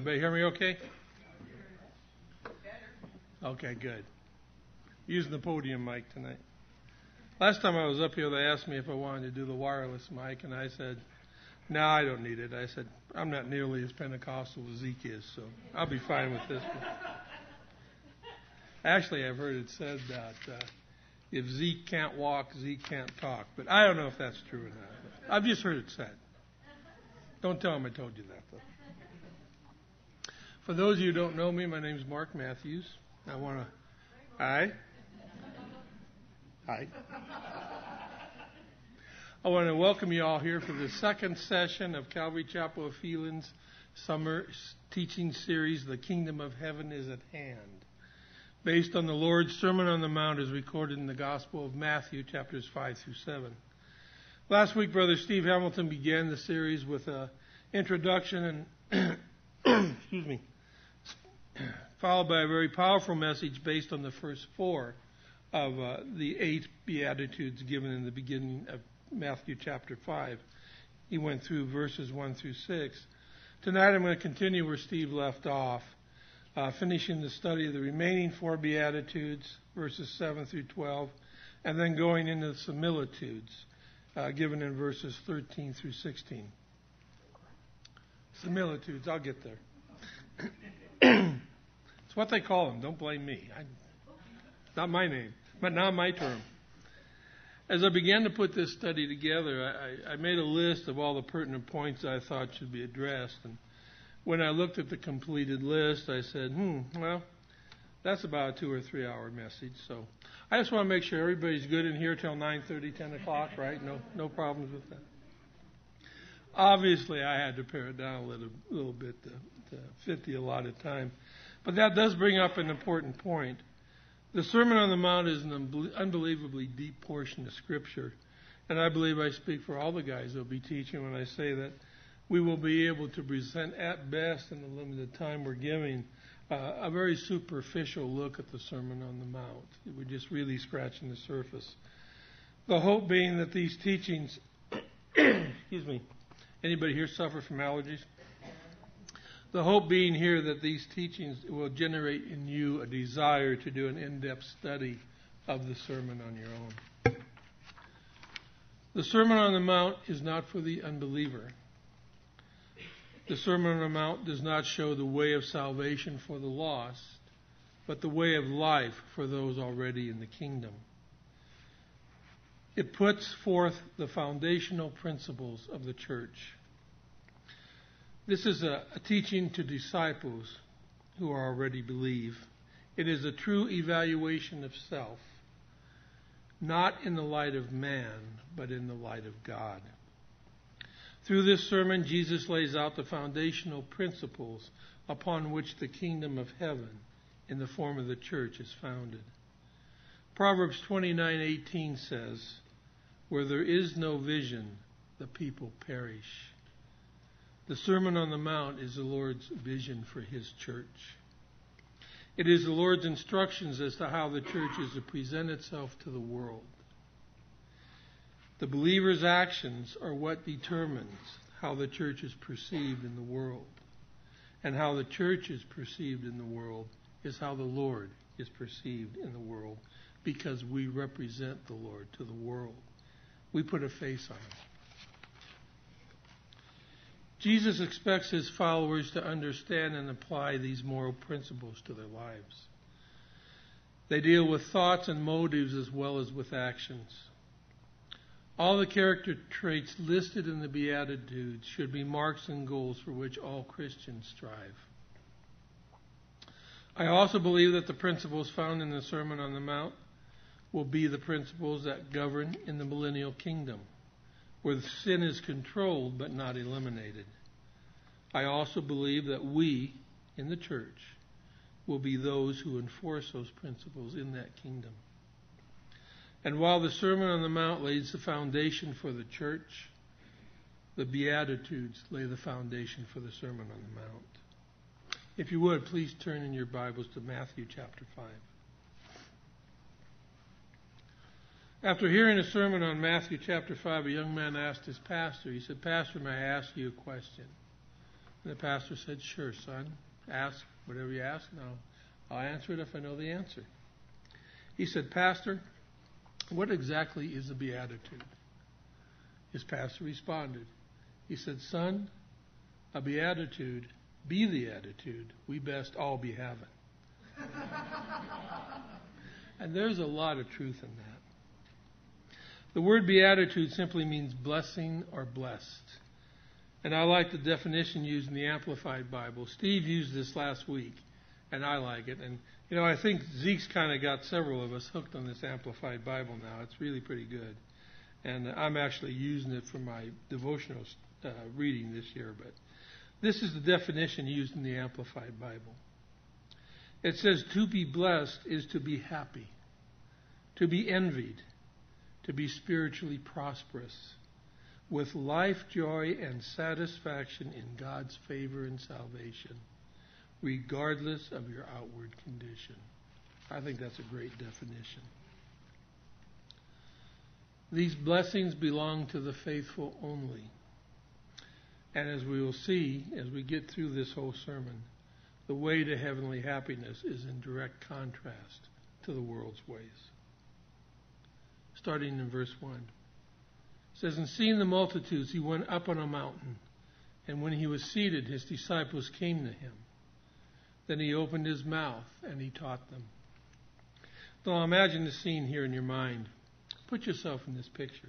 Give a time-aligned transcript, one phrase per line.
[0.00, 0.78] Everybody hear me okay?
[3.44, 4.02] Okay, good.
[5.06, 6.38] Using the podium mic tonight.
[7.38, 9.52] Last time I was up here, they asked me if I wanted to do the
[9.52, 10.96] wireless mic, and I said,
[11.68, 12.54] no, I don't need it.
[12.54, 15.42] I said, I'm not nearly as Pentecostal as Zeke is, so
[15.74, 16.86] I'll be fine with this one.
[18.86, 20.64] Actually, I've heard it said that uh,
[21.30, 23.48] if Zeke can't walk, Zeke can't talk.
[23.54, 25.36] But I don't know if that's true or not.
[25.36, 26.12] I've just heard it said.
[27.42, 28.60] Don't tell him I told you that, though.
[30.70, 32.84] For those of you who don't know me, my name is Mark Matthews.
[33.26, 33.66] I want to.
[34.38, 34.70] Hi.
[36.64, 36.86] Hi.
[39.44, 42.94] I want to welcome you all here for the second session of Calvary Chapel of
[42.94, 43.52] Phelan's
[44.06, 44.46] summer
[44.92, 47.84] teaching series, The Kingdom of Heaven is at Hand,
[48.62, 52.22] based on the Lord's Sermon on the Mount as recorded in the Gospel of Matthew,
[52.22, 53.56] chapters 5 through 7.
[54.48, 57.28] Last week, Brother Steve Hamilton began the series with an
[57.72, 59.18] introduction and,
[59.98, 60.40] excuse me,
[62.00, 64.94] followed by a very powerful message based on the first four
[65.52, 68.80] of uh, the eight Beatitudes given in the beginning of
[69.12, 70.38] Matthew chapter 5.
[71.08, 73.06] He went through verses 1 through 6.
[73.62, 75.82] Tonight I'm going to continue where Steve left off,
[76.56, 81.10] uh, finishing the study of the remaining four Beatitudes, verses 7 through 12,
[81.64, 83.50] and then going into the similitudes
[84.16, 86.44] uh, given in verses 13 through 16.
[88.42, 89.58] Similitudes, I'll get there.
[92.10, 92.80] it's what they call them.
[92.80, 93.48] Don't blame me.
[93.56, 93.62] I,
[94.76, 96.42] not my name, but not my term
[97.70, 99.72] as I began to put this study together,
[100.04, 103.38] I, I, made a list of all the pertinent points I thought should be addressed.
[103.44, 103.56] And
[104.24, 107.22] when I looked at the completed list, I said, hmm, well,
[108.02, 109.74] that's about a two or three hour message.
[109.86, 110.04] So
[110.50, 113.80] I just want to make sure everybody's good in here till 9:30, 10 o'clock, right?
[113.82, 114.98] No, no problems with that.
[116.56, 120.34] Obviously, I had to pare it down a little, little bit to, to fit the
[120.34, 121.12] allotted time,
[121.64, 123.58] but that does bring up an important point.
[124.32, 128.14] The Sermon on the Mount is an unbelievably deep portion of Scripture.
[128.68, 131.54] And I believe I speak for all the guys who'll be teaching when I say
[131.54, 131.72] that
[132.28, 136.04] we will be able to present, at best, in the limited time we're giving,
[136.48, 139.66] uh, a very superficial look at the Sermon on the Mount.
[139.96, 141.74] We're just really scratching the surface.
[142.68, 144.38] The hope being that these teachings,
[145.16, 146.00] excuse me,
[146.62, 148.04] anybody here suffer from allergies?
[149.52, 153.88] The hope being here that these teachings will generate in you a desire to do
[153.88, 154.98] an in depth study
[155.48, 157.16] of the Sermon on your own.
[158.94, 161.48] The Sermon on the Mount is not for the unbeliever.
[163.26, 167.02] The Sermon on the Mount does not show the way of salvation for the lost,
[167.88, 170.72] but the way of life for those already in the kingdom.
[172.76, 176.54] It puts forth the foundational principles of the church.
[178.26, 180.58] This is a, a teaching to disciples
[181.18, 182.36] who already believe.
[182.96, 185.18] It is a true evaluation of self,
[186.60, 189.80] not in the light of man, but in the light of God.
[191.24, 194.70] Through this sermon, Jesus lays out the foundational principles
[195.08, 196.90] upon which the kingdom of heaven
[197.48, 199.24] in the form of the church is founded.
[200.34, 202.60] Proverbs 29:18 says,
[203.28, 204.78] "Where there is no vision,
[205.18, 206.49] the people perish."
[207.70, 211.14] The Sermon on the Mount is the Lord's vision for His church.
[212.36, 216.10] It is the Lord's instructions as to how the church is to present itself to
[216.10, 216.64] the world.
[218.58, 223.66] The believer's actions are what determines how the church is perceived in the world.
[224.64, 226.88] And how the church is perceived in the world
[227.22, 229.78] is how the Lord is perceived in the world
[230.24, 232.74] because we represent the Lord to the world.
[233.52, 234.69] We put a face on it.
[237.40, 242.66] Jesus expects his followers to understand and apply these moral principles to their lives.
[244.08, 247.10] They deal with thoughts and motives as well as with actions.
[248.58, 253.38] All the character traits listed in the Beatitudes should be marks and goals for which
[253.38, 254.76] all Christians strive.
[256.94, 259.94] I also believe that the principles found in the Sermon on the Mount
[260.72, 263.80] will be the principles that govern in the millennial kingdom
[264.62, 267.24] where sin is controlled but not eliminated.
[268.32, 269.94] I also believe that we
[270.36, 271.14] in the church
[271.86, 274.92] will be those who enforce those principles in that kingdom.
[276.44, 279.90] And while the Sermon on the Mount lays the foundation for the church,
[280.96, 284.24] the Beatitudes lay the foundation for the Sermon on the Mount.
[285.36, 288.24] If you would, please turn in your Bibles to Matthew chapter 5.
[291.82, 295.60] After hearing a sermon on Matthew chapter 5, a young man asked his pastor, he
[295.60, 297.46] said, Pastor, may I ask you a question?
[298.44, 299.92] And the pastor said, Sure, son.
[300.30, 303.64] Ask whatever you ask, and I'll, I'll answer it if I know the answer.
[304.76, 305.60] He said, Pastor,
[306.50, 308.24] what exactly is the Beatitude?
[309.52, 310.66] His pastor responded.
[311.28, 312.08] He said, Son,
[312.94, 313.86] a Beatitude,
[314.28, 316.64] be the attitude we best all be having.
[319.60, 321.10] and there's a lot of truth in that.
[322.74, 325.82] The word beatitude simply means blessing or blessed.
[326.82, 329.46] And I like the definition used in the Amplified Bible.
[329.46, 330.94] Steve used this last week,
[331.52, 332.18] and I like it.
[332.20, 332.38] And,
[332.70, 336.04] you know, I think Zeke's kind of got several of us hooked on this Amplified
[336.04, 336.60] Bible now.
[336.62, 337.54] It's really pretty good.
[338.24, 340.84] And I'm actually using it for my devotional
[341.24, 342.34] uh, reading this year.
[342.36, 342.52] But
[343.20, 345.74] this is the definition used in the Amplified Bible.
[347.02, 349.48] It says, To be blessed is to be happy,
[350.56, 351.42] to be envied,
[352.24, 354.14] to be spiritually prosperous
[354.90, 359.56] with life joy and satisfaction in God's favor and salvation,
[360.42, 362.74] regardless of your outward condition.
[363.50, 365.02] I think that's a great definition.
[367.72, 370.42] These blessings belong to the faithful only.
[371.94, 374.82] And as we will see as we get through this whole sermon,
[375.46, 378.68] the way to heavenly happiness is in direct contrast
[379.04, 379.80] to the world's ways.
[381.74, 382.82] Starting in verse 1
[384.00, 386.56] says, And seeing the multitudes, he went up on a mountain.
[387.28, 389.72] And when he was seated, his disciples came to him.
[390.86, 393.04] Then he opened his mouth and he taught them.
[394.44, 396.28] Now imagine the scene here in your mind.
[396.88, 398.08] Put yourself in this picture.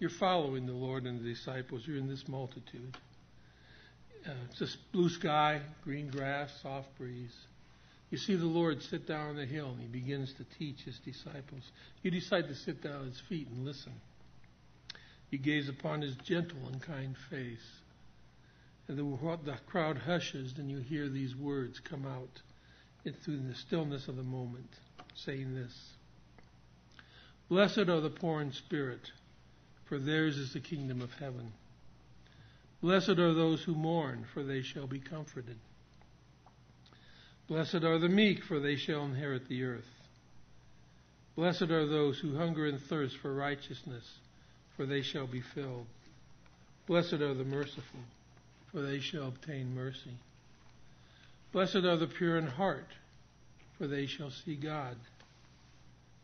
[0.00, 1.82] You're following the Lord and the disciples.
[1.86, 2.96] You're in this multitude.
[4.26, 7.34] Uh, it's just blue sky, green grass, soft breeze.
[8.10, 10.98] You see the Lord sit down on the hill and he begins to teach his
[11.00, 11.62] disciples.
[12.02, 13.92] You decide to sit down at his feet and listen.
[15.30, 17.80] You gaze upon his gentle and kind face.
[18.86, 22.40] And the, the crowd hushes, and you hear these words come out
[23.22, 24.70] through the stillness of the moment,
[25.14, 25.92] saying this
[27.48, 29.10] Blessed are the poor in spirit,
[29.84, 31.52] for theirs is the kingdom of heaven.
[32.80, 35.58] Blessed are those who mourn, for they shall be comforted.
[37.48, 39.88] Blessed are the meek, for they shall inherit the earth.
[41.34, 44.04] Blessed are those who hunger and thirst for righteousness
[44.78, 45.86] for they shall be filled.
[46.86, 47.98] Blessed are the merciful,
[48.70, 50.16] for they shall obtain mercy.
[51.50, 52.86] Blessed are the pure in heart,
[53.76, 54.96] for they shall see God.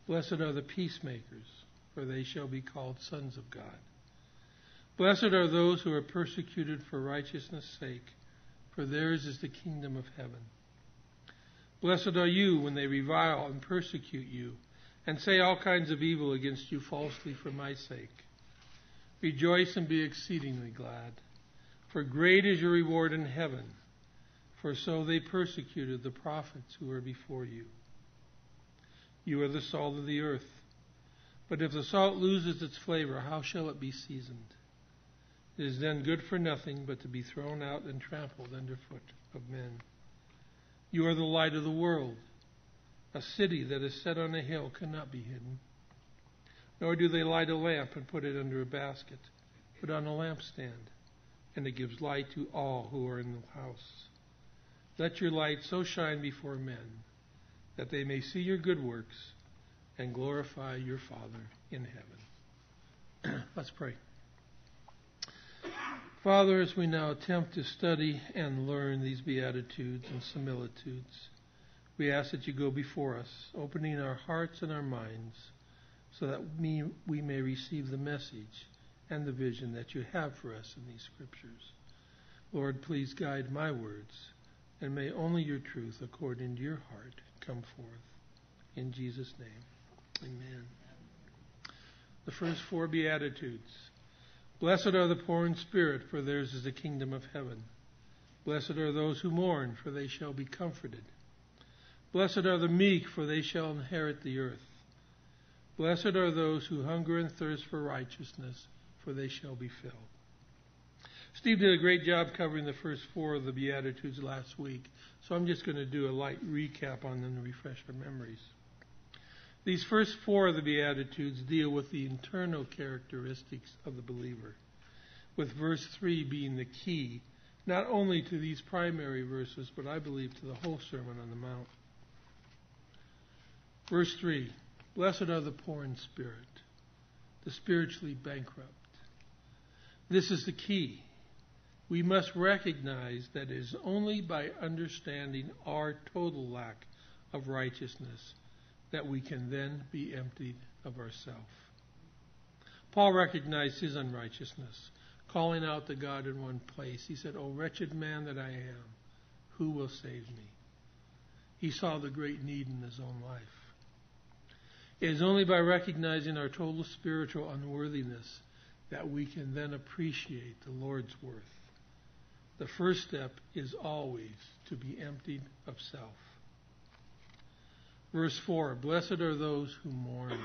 [0.06, 1.64] Blessed are the peacemakers,
[1.94, 3.78] for they shall be called sons of God.
[4.96, 8.06] Blessed are those who are persecuted for righteousness' sake,
[8.70, 10.44] for theirs is the kingdom of heaven.
[11.80, 14.52] Blessed are you when they revile and persecute you,
[15.08, 18.24] and say all kinds of evil against you falsely for my sake.
[19.24, 21.14] Rejoice and be exceedingly glad,
[21.88, 23.64] for great is your reward in heaven,
[24.60, 27.64] for so they persecuted the prophets who were before you.
[29.24, 30.44] You are the salt of the earth.
[31.48, 34.54] But if the salt loses its flavor, how shall it be seasoned?
[35.56, 39.48] It is then good for nothing but to be thrown out and trampled underfoot of
[39.48, 39.80] men.
[40.90, 42.18] You are the light of the world.
[43.14, 45.60] A city that is set on a hill cannot be hidden.
[46.84, 49.18] Nor do they light a lamp and put it under a basket,
[49.80, 50.90] but on a lampstand,
[51.56, 54.04] and it gives light to all who are in the house.
[54.98, 57.02] Let your light so shine before men
[57.78, 59.32] that they may see your good works
[59.96, 63.42] and glorify your Father in heaven.
[63.56, 63.94] Let's pray.
[66.22, 71.30] Father, as we now attempt to study and learn these Beatitudes and similitudes,
[71.96, 75.38] we ask that you go before us, opening our hearts and our minds
[76.18, 78.66] so that we, we may receive the message
[79.10, 81.72] and the vision that you have for us in these scriptures.
[82.52, 84.14] Lord, please guide my words,
[84.80, 87.88] and may only your truth, according to your heart, come forth.
[88.76, 90.64] In Jesus' name, amen.
[92.26, 93.72] The first four Beatitudes.
[94.60, 97.64] Blessed are the poor in spirit, for theirs is the kingdom of heaven.
[98.44, 101.04] Blessed are those who mourn, for they shall be comforted.
[102.12, 104.60] Blessed are the meek, for they shall inherit the earth.
[105.76, 108.68] Blessed are those who hunger and thirst for righteousness,
[109.04, 109.94] for they shall be filled.
[111.34, 114.84] Steve did a great job covering the first four of the Beatitudes last week,
[115.20, 118.38] so I'm just going to do a light recap on them to refresh our memories.
[119.64, 124.54] These first four of the Beatitudes deal with the internal characteristics of the believer,
[125.34, 127.20] with verse 3 being the key,
[127.66, 131.36] not only to these primary verses, but I believe to the whole Sermon on the
[131.36, 131.66] Mount.
[133.90, 134.52] Verse 3
[134.96, 136.46] Blessed are the poor in spirit,
[137.44, 138.70] the spiritually bankrupt.
[140.08, 141.02] This is the key.
[141.88, 146.86] we must recognize that it is only by understanding our total lack
[147.32, 148.34] of righteousness
[148.90, 151.44] that we can then be emptied of ourself.
[152.92, 154.90] Paul recognized his unrighteousness,
[155.28, 157.04] calling out to God in one place.
[157.06, 158.84] He said, O wretched man that I am,
[159.58, 160.50] who will save me?
[161.58, 163.42] He saw the great need in his own life.
[165.04, 168.40] It is only by recognizing our total spiritual unworthiness
[168.88, 171.60] that we can then appreciate the Lord's worth.
[172.56, 174.34] The first step is always
[174.70, 176.14] to be emptied of self.
[178.14, 180.38] Verse 4 Blessed are those who mourn.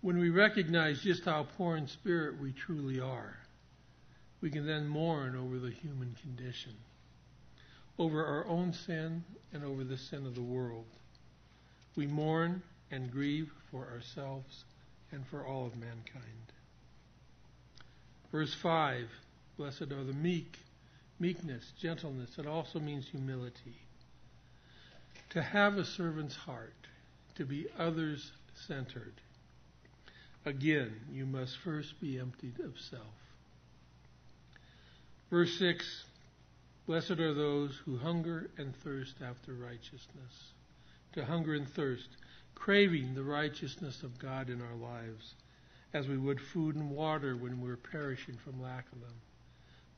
[0.00, 3.36] When we recognize just how poor in spirit we truly are,
[4.40, 6.76] we can then mourn over the human condition,
[7.98, 10.86] over our own sin, and over the sin of the world.
[11.98, 12.62] We mourn
[12.92, 14.64] and grieve for ourselves
[15.10, 16.52] and for all of mankind.
[18.30, 19.08] Verse 5
[19.56, 20.60] Blessed are the meek,
[21.18, 22.38] meekness, gentleness.
[22.38, 23.74] It also means humility.
[25.30, 26.86] To have a servant's heart,
[27.34, 28.30] to be others
[28.68, 29.14] centered.
[30.46, 33.02] Again, you must first be emptied of self.
[35.30, 36.04] Verse 6
[36.86, 40.52] Blessed are those who hunger and thirst after righteousness.
[41.14, 42.08] To hunger and thirst,
[42.54, 45.34] craving the righteousness of God in our lives,
[45.94, 49.14] as we would food and water when we're perishing from lack of them.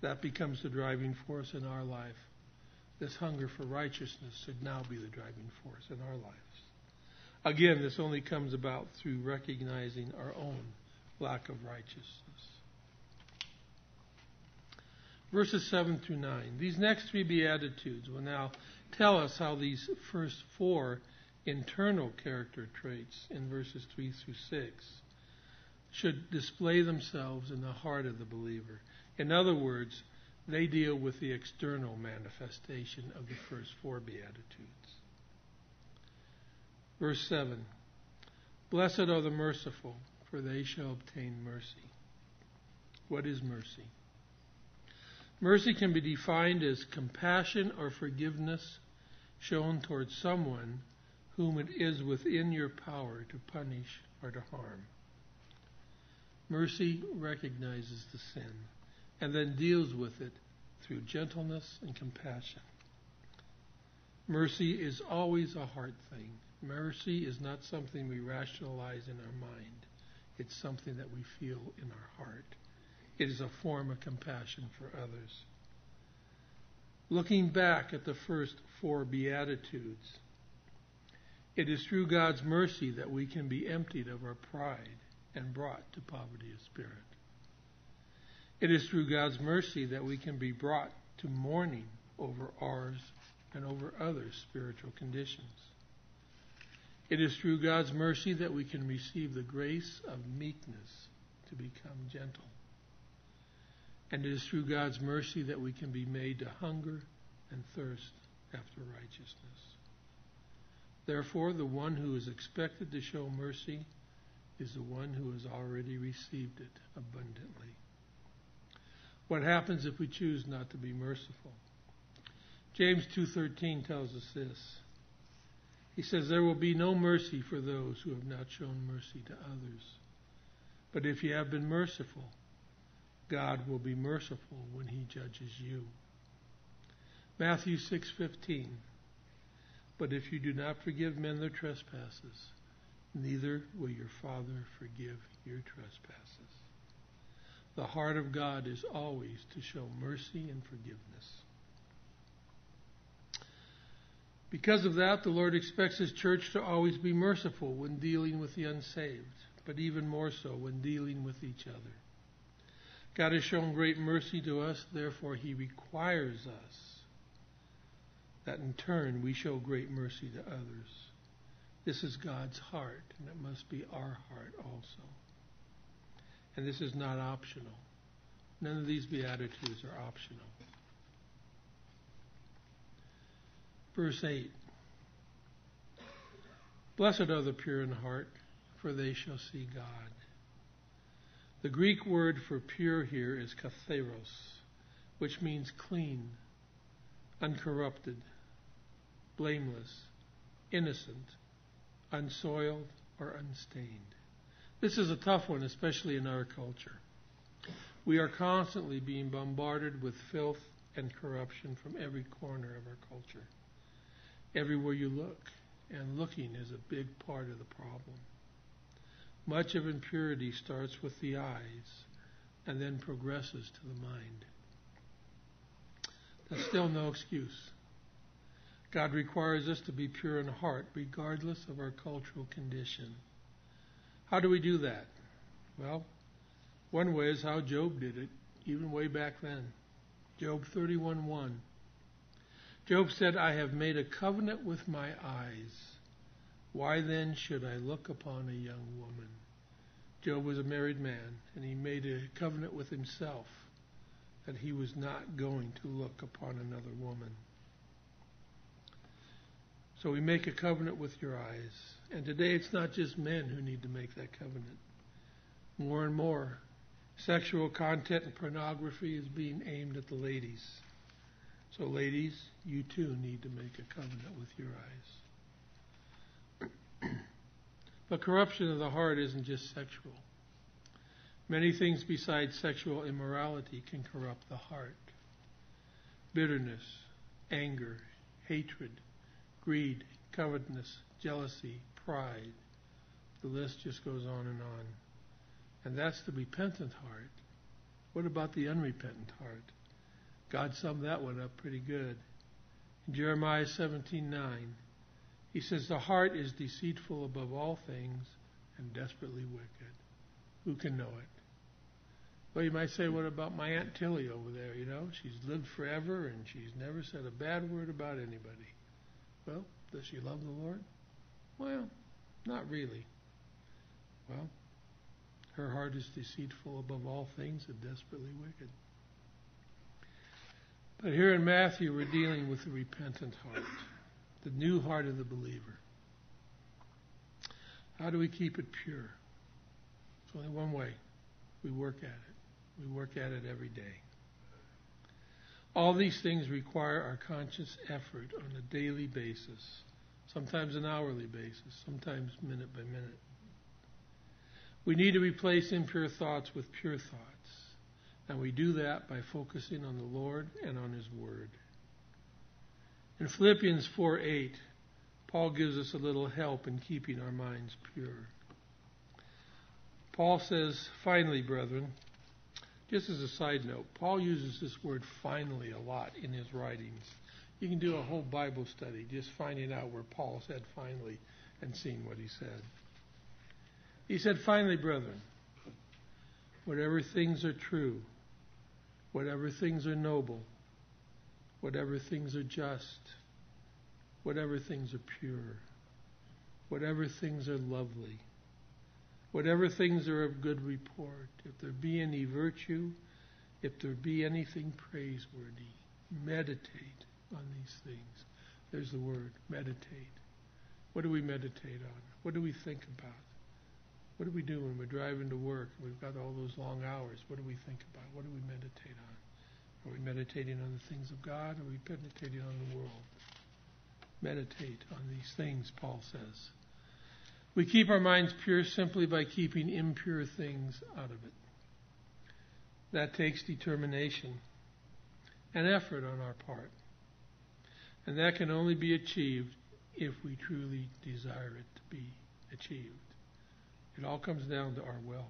[0.03, 2.17] That becomes the driving force in our life.
[3.01, 6.37] This hunger for righteousness should now be the driving force in our lives.
[7.45, 10.61] Again, this only comes about through recognizing our own
[11.19, 12.05] lack of righteousness.
[15.33, 16.57] Verses 7 through 9.
[16.59, 18.51] These next three Beatitudes will now
[18.93, 21.01] tell us how these first four
[21.47, 24.71] internal character traits in verses 3 through 6
[25.91, 28.81] should display themselves in the heart of the believer.
[29.19, 30.03] In other words,
[30.47, 34.95] they deal with the external manifestation of the first four Beatitudes.
[36.99, 37.65] Verse 7
[38.71, 39.97] Blessed are the merciful,
[40.31, 41.91] for they shall obtain mercy.
[43.09, 43.85] What is mercy?
[45.41, 48.79] Mercy can be defined as compassion or forgiveness
[49.39, 50.81] shown towards someone
[51.37, 54.85] whom it is within your power to punish or to harm.
[56.51, 58.53] Mercy recognizes the sin
[59.21, 60.33] and then deals with it
[60.83, 62.61] through gentleness and compassion.
[64.29, 66.31] Mercy is always a heart thing.
[66.63, 69.87] Mercy is not something we rationalize in our mind.
[70.39, 72.45] It's something that we feel in our heart.
[73.21, 75.45] It is a form of compassion for others.
[77.11, 80.19] Looking back at the first four Beatitudes,
[81.55, 84.89] it is through God's mercy that we can be emptied of our pride
[85.35, 86.91] and brought to poverty of spirit.
[88.59, 93.03] It is through God's mercy that we can be brought to mourning over ours
[93.53, 95.45] and over others' spiritual conditions.
[97.11, 101.09] It is through God's mercy that we can receive the grace of meekness
[101.51, 102.50] to become gentle.
[104.11, 107.01] And it is through God's mercy that we can be made to hunger
[107.51, 108.13] and thirst
[108.53, 109.77] after righteousness.
[111.07, 113.85] Therefore, the one who is expected to show mercy
[114.59, 117.69] is the one who has already received it abundantly.
[119.29, 121.53] What happens if we choose not to be merciful?
[122.75, 124.81] James 2:13 tells us this.
[125.97, 129.35] He says there will be no mercy for those who have not shown mercy to
[129.35, 129.99] others.
[130.93, 132.29] But if you have been merciful,
[133.31, 135.87] God will be merciful when he judges you.
[137.39, 138.77] Matthew 6:15
[139.97, 142.53] But if you do not forgive men their trespasses,
[143.15, 146.63] neither will your Father forgive your trespasses.
[147.77, 151.45] The heart of God is always to show mercy and forgiveness.
[154.51, 158.57] Because of that, the Lord expects His church to always be merciful when dealing with
[158.57, 161.95] the unsaved, but even more so when dealing with each other.
[163.15, 167.01] God has shown great mercy to us, therefore, He requires us
[168.45, 171.11] that in turn we show great mercy to others.
[171.85, 175.03] This is God's heart, and it must be our heart also.
[176.57, 177.73] And this is not optional.
[178.61, 180.45] None of these Beatitudes are optional.
[183.97, 184.51] Verse 8
[186.97, 188.29] Blessed are the pure in heart,
[188.83, 189.85] for they shall see God.
[191.63, 194.55] The Greek word for pure here is katharos,
[195.19, 196.31] which means clean,
[197.43, 198.17] uncorrupted,
[199.37, 200.01] blameless,
[200.73, 201.27] innocent,
[202.13, 202.89] unsoiled,
[203.19, 204.15] or unstained.
[204.81, 206.99] This is a tough one, especially in our culture.
[208.07, 210.65] We are constantly being bombarded with filth
[210.97, 213.47] and corruption from every corner of our culture.
[214.55, 215.51] Everywhere you look,
[215.91, 218.17] and looking is a big part of the problem.
[219.51, 222.05] Much of impurity starts with the eyes
[222.69, 224.45] and then progresses to the mind.
[226.49, 227.71] That's still no excuse.
[228.93, 233.17] God requires us to be pure in heart, regardless of our cultural condition.
[234.27, 235.07] How do we do that?
[235.77, 236.07] Well,
[236.93, 238.29] one way is how Job did it,
[238.67, 239.73] even way back then.
[240.39, 241.57] Job 31:1.
[242.87, 245.97] Job said, "I have made a covenant with my eyes.
[246.73, 249.40] Why then should I look upon a young woman?"
[250.23, 253.47] Job was a married man, and he made a covenant with himself
[254.47, 257.31] that he was not going to look upon another woman.
[260.03, 261.95] So we make a covenant with your eyes.
[262.11, 264.79] And today it's not just men who need to make that covenant.
[265.79, 266.59] More and more,
[267.17, 270.81] sexual content and pornography is being aimed at the ladies.
[271.77, 274.69] So, ladies, you too need to make a covenant with your
[277.03, 277.11] eyes.
[278.11, 280.13] but corruption of the heart isn't just sexual.
[281.49, 284.97] Many things besides sexual immorality can corrupt the heart
[286.33, 286.83] bitterness,
[287.51, 287.97] anger,
[288.47, 288.93] hatred,
[289.65, 292.53] greed, covetousness, jealousy, pride.
[293.43, 294.87] The list just goes on and on.
[295.85, 297.31] And that's the repentant heart.
[298.13, 299.65] What about the unrepentant heart?
[300.51, 302.17] God summed that one up pretty good.
[303.09, 304.75] In Jeremiah 17:9,
[305.53, 308.27] he says, "The heart is deceitful above all things
[308.79, 309.95] and desperately wicked.
[310.65, 311.29] Who can know it?"
[312.55, 314.75] Well, you might say, "What about my aunt Tilly over there?
[314.75, 318.75] You know, she's lived forever and she's never said a bad word about anybody."
[319.47, 320.83] Well, does she love the Lord?
[321.59, 321.89] Well,
[322.47, 323.07] not really.
[324.29, 324.49] Well,
[325.53, 328.69] her heart is deceitful above all things and desperately wicked.
[331.03, 333.65] But here in Matthew, we're dealing with the repentant heart,
[334.43, 335.79] the new heart of the believer.
[337.99, 339.11] How do we keep it pure?
[340.25, 340.93] It's only one way.
[341.63, 342.83] We work at it.
[342.83, 344.01] We work at it every day.
[345.77, 349.83] All these things require our conscious effort on a daily basis,
[350.33, 353.19] sometimes an hourly basis, sometimes minute by minute.
[354.85, 357.51] We need to replace impure thoughts with pure thoughts,
[358.29, 361.51] and we do that by focusing on the Lord and on His Word.
[363.21, 364.55] In Philippians 4 8,
[365.27, 368.27] Paul gives us a little help in keeping our minds pure.
[370.13, 371.93] Paul says, Finally, brethren,
[372.91, 377.05] just as a side note, Paul uses this word finally a lot in his writings.
[377.61, 381.19] You can do a whole Bible study just finding out where Paul said finally
[381.61, 382.63] and seeing what he said.
[384.09, 385.21] He said, Finally, brethren,
[386.65, 388.01] whatever things are true,
[389.13, 390.41] whatever things are noble,
[391.61, 393.01] whatever things are just,
[394.23, 395.57] whatever things are pure,
[396.69, 398.19] whatever things are lovely,
[399.33, 402.91] whatever things are of good report, if there be any virtue,
[403.63, 405.75] if there be anything praiseworthy,
[406.25, 408.25] meditate on these things.
[408.73, 410.15] There's the word, meditate.
[410.93, 412.03] What do we meditate on?
[412.23, 413.13] What do we think about?
[414.17, 415.71] What do we do when we're driving to work?
[415.83, 417.21] We've got all those long hours.
[417.29, 418.05] What do we think about?
[418.13, 419.17] What do we meditate on?
[419.87, 421.59] Are we meditating on the things of God?
[421.59, 422.91] Are we meditating on the world?
[424.23, 426.51] Meditate on these things, Paul says.
[427.55, 431.33] We keep our minds pure simply by keeping impure things out of it.
[432.93, 434.41] That takes determination
[435.55, 436.71] and effort on our part.
[438.07, 439.55] And that can only be achieved
[439.95, 442.13] if we truly desire it to be
[442.53, 442.95] achieved.
[443.99, 445.27] It all comes down to our will.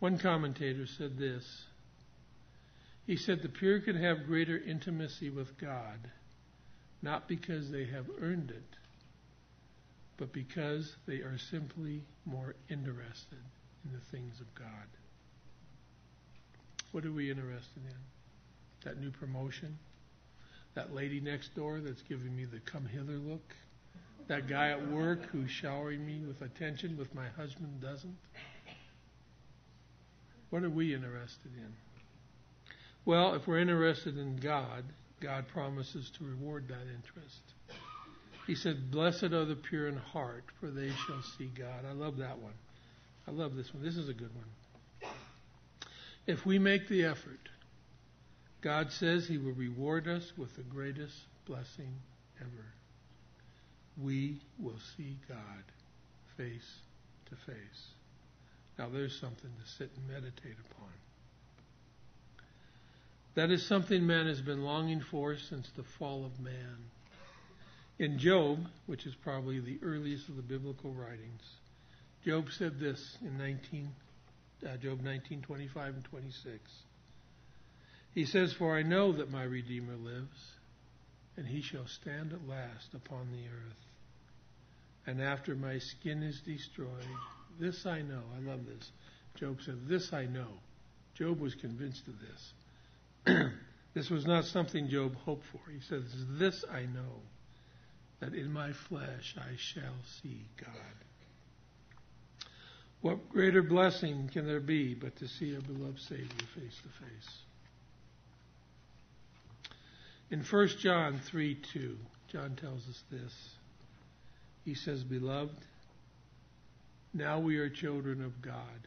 [0.00, 1.64] One commentator said this.
[3.10, 5.98] He said the pure can have greater intimacy with God,
[7.02, 8.76] not because they have earned it,
[10.16, 13.40] but because they are simply more interested
[13.84, 14.86] in the things of God.
[16.92, 17.96] What are we interested in?
[18.84, 19.76] That new promotion?
[20.74, 23.56] That lady next door that's giving me the come hither look?
[24.28, 28.16] That guy at work who's showering me with attention with my husband doesn't?
[30.50, 31.89] What are we interested in?
[33.04, 34.84] Well, if we're interested in God,
[35.20, 37.40] God promises to reward that interest.
[38.46, 41.84] He said, Blessed are the pure in heart, for they shall see God.
[41.88, 42.54] I love that one.
[43.26, 43.82] I love this one.
[43.82, 45.12] This is a good one.
[46.26, 47.48] If we make the effort,
[48.60, 51.94] God says He will reward us with the greatest blessing
[52.40, 52.66] ever
[54.02, 55.64] we will see God
[56.36, 56.80] face
[57.28, 57.88] to face.
[58.78, 60.88] Now there's something to sit and meditate upon.
[63.34, 66.90] That is something man has been longing for since the fall of man.
[67.98, 71.42] In Job, which is probably the earliest of the biblical writings,
[72.24, 73.94] Job said this in 19,
[74.66, 76.82] uh, Job 19:25 and 26.
[78.12, 80.56] He says, "For I know that my Redeemer lives,
[81.36, 83.86] and he shall stand at last upon the earth.
[85.06, 87.06] And after my skin is destroyed,
[87.58, 88.90] this I know." I love this.
[89.36, 90.60] Job said, "This I know."
[91.14, 92.54] Job was convinced of this.
[93.94, 95.60] this was not something Job hoped for.
[95.72, 96.04] He says,
[96.38, 97.22] This I know,
[98.20, 100.94] that in my flesh I shall see God.
[103.00, 107.38] What greater blessing can there be but to see our beloved Savior face to face?
[110.30, 111.96] In 1 John 3 2,
[112.28, 113.54] John tells us this.
[114.64, 115.56] He says, Beloved,
[117.14, 118.86] now we are children of God,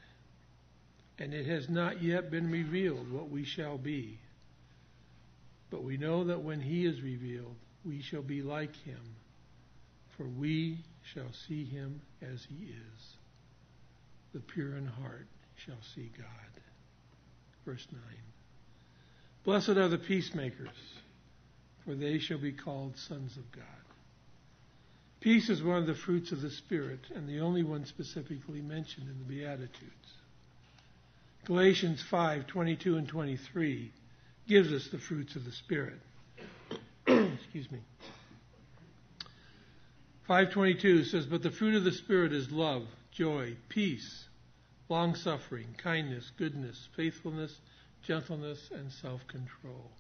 [1.20, 4.20] and it has not yet been revealed what we shall be.
[5.70, 9.16] But we know that when he is revealed, we shall be like him,
[10.18, 10.80] for we
[11.14, 13.14] shall see him as he is.
[14.34, 16.62] The pure in heart shall see God.
[17.66, 18.02] Verse 9.
[19.44, 20.70] Blessed are the peacemakers,
[21.86, 23.66] for they shall be called sons of God.
[25.20, 29.08] Peace is one of the fruits of the Spirit, and the only one specifically mentioned
[29.10, 30.14] in the Beatitudes.
[31.46, 33.92] Galatians 5 22 and 23
[34.48, 36.00] gives us the fruits of the Spirit.
[37.08, 37.80] Excuse me.
[40.28, 44.26] 522 says, But the fruit of the Spirit is love, joy, peace,
[44.88, 47.60] long suffering, kindness, goodness, faithfulness,
[48.04, 49.92] gentleness, and self control.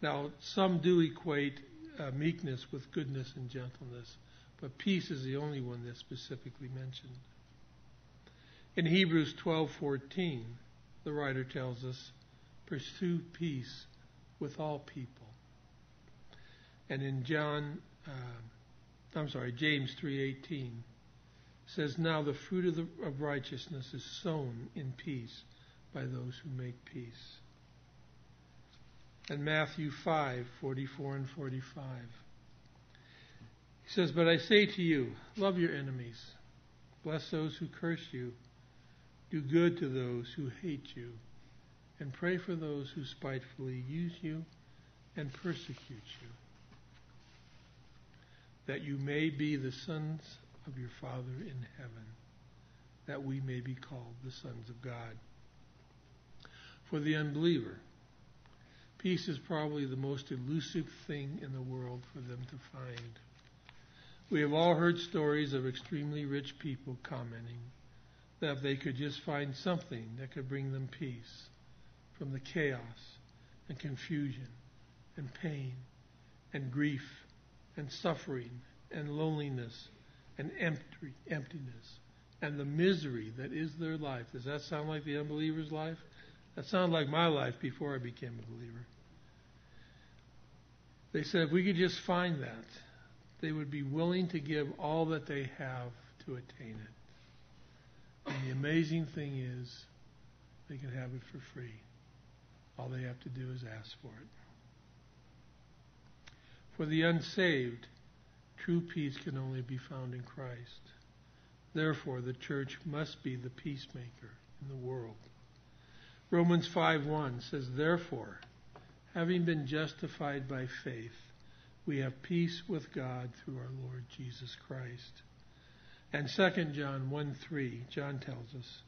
[0.00, 1.60] Now, some do equate
[1.98, 4.16] uh, meekness with goodness and gentleness,
[4.62, 7.18] but peace is the only one that's specifically mentioned.
[8.76, 10.44] In Hebrews 12:14,
[11.06, 12.10] the writer tells us,
[12.66, 13.86] pursue peace
[14.40, 15.28] with all people.
[16.90, 18.10] And in John, uh,
[19.14, 20.82] I'm sorry, James 3:18
[21.66, 25.44] says, "Now the fruit of, the, of righteousness is sown in peace
[25.94, 27.36] by those who make peace."
[29.30, 31.84] And Matthew 5:44 and 45.
[33.84, 36.32] He says, "But I say to you, love your enemies,
[37.04, 38.34] bless those who curse you,
[39.40, 41.12] do good to those who hate you."
[41.98, 44.44] and pray for those who spitefully use you
[45.16, 46.28] and persecute you,
[48.66, 50.20] that you may be the sons
[50.66, 52.04] of your Father in heaven,
[53.06, 55.16] that we may be called the sons of God.
[56.90, 57.78] For the unbeliever,
[58.98, 63.18] peace is probably the most elusive thing in the world for them to find.
[64.28, 67.60] We have all heard stories of extremely rich people commenting
[68.40, 71.48] that if they could just find something that could bring them peace,
[72.18, 72.80] from the chaos
[73.68, 74.48] and confusion
[75.16, 75.72] and pain
[76.52, 77.04] and grief
[77.76, 78.50] and suffering
[78.90, 79.88] and loneliness
[80.38, 80.84] and empty,
[81.30, 81.98] emptiness
[82.42, 84.26] and the misery that is their life.
[84.32, 85.98] Does that sound like the unbeliever's life?
[86.54, 88.86] That sounded like my life before I became a believer.
[91.12, 92.64] They said if we could just find that,
[93.40, 95.92] they would be willing to give all that they have
[96.24, 96.95] to attain it.
[98.26, 99.84] And the amazing thing is,
[100.68, 101.74] they can have it for free.
[102.78, 104.28] All they have to do is ask for it.
[106.76, 107.86] For the unsaved,
[108.58, 110.80] true peace can only be found in Christ.
[111.72, 115.16] Therefore, the church must be the peacemaker in the world.
[116.30, 118.40] Romans 5:1 says, "Therefore,
[119.14, 121.32] having been justified by faith,
[121.86, 125.22] we have peace with God through our Lord Jesus Christ."
[126.12, 128.82] And 2 John 1:3, John tells us,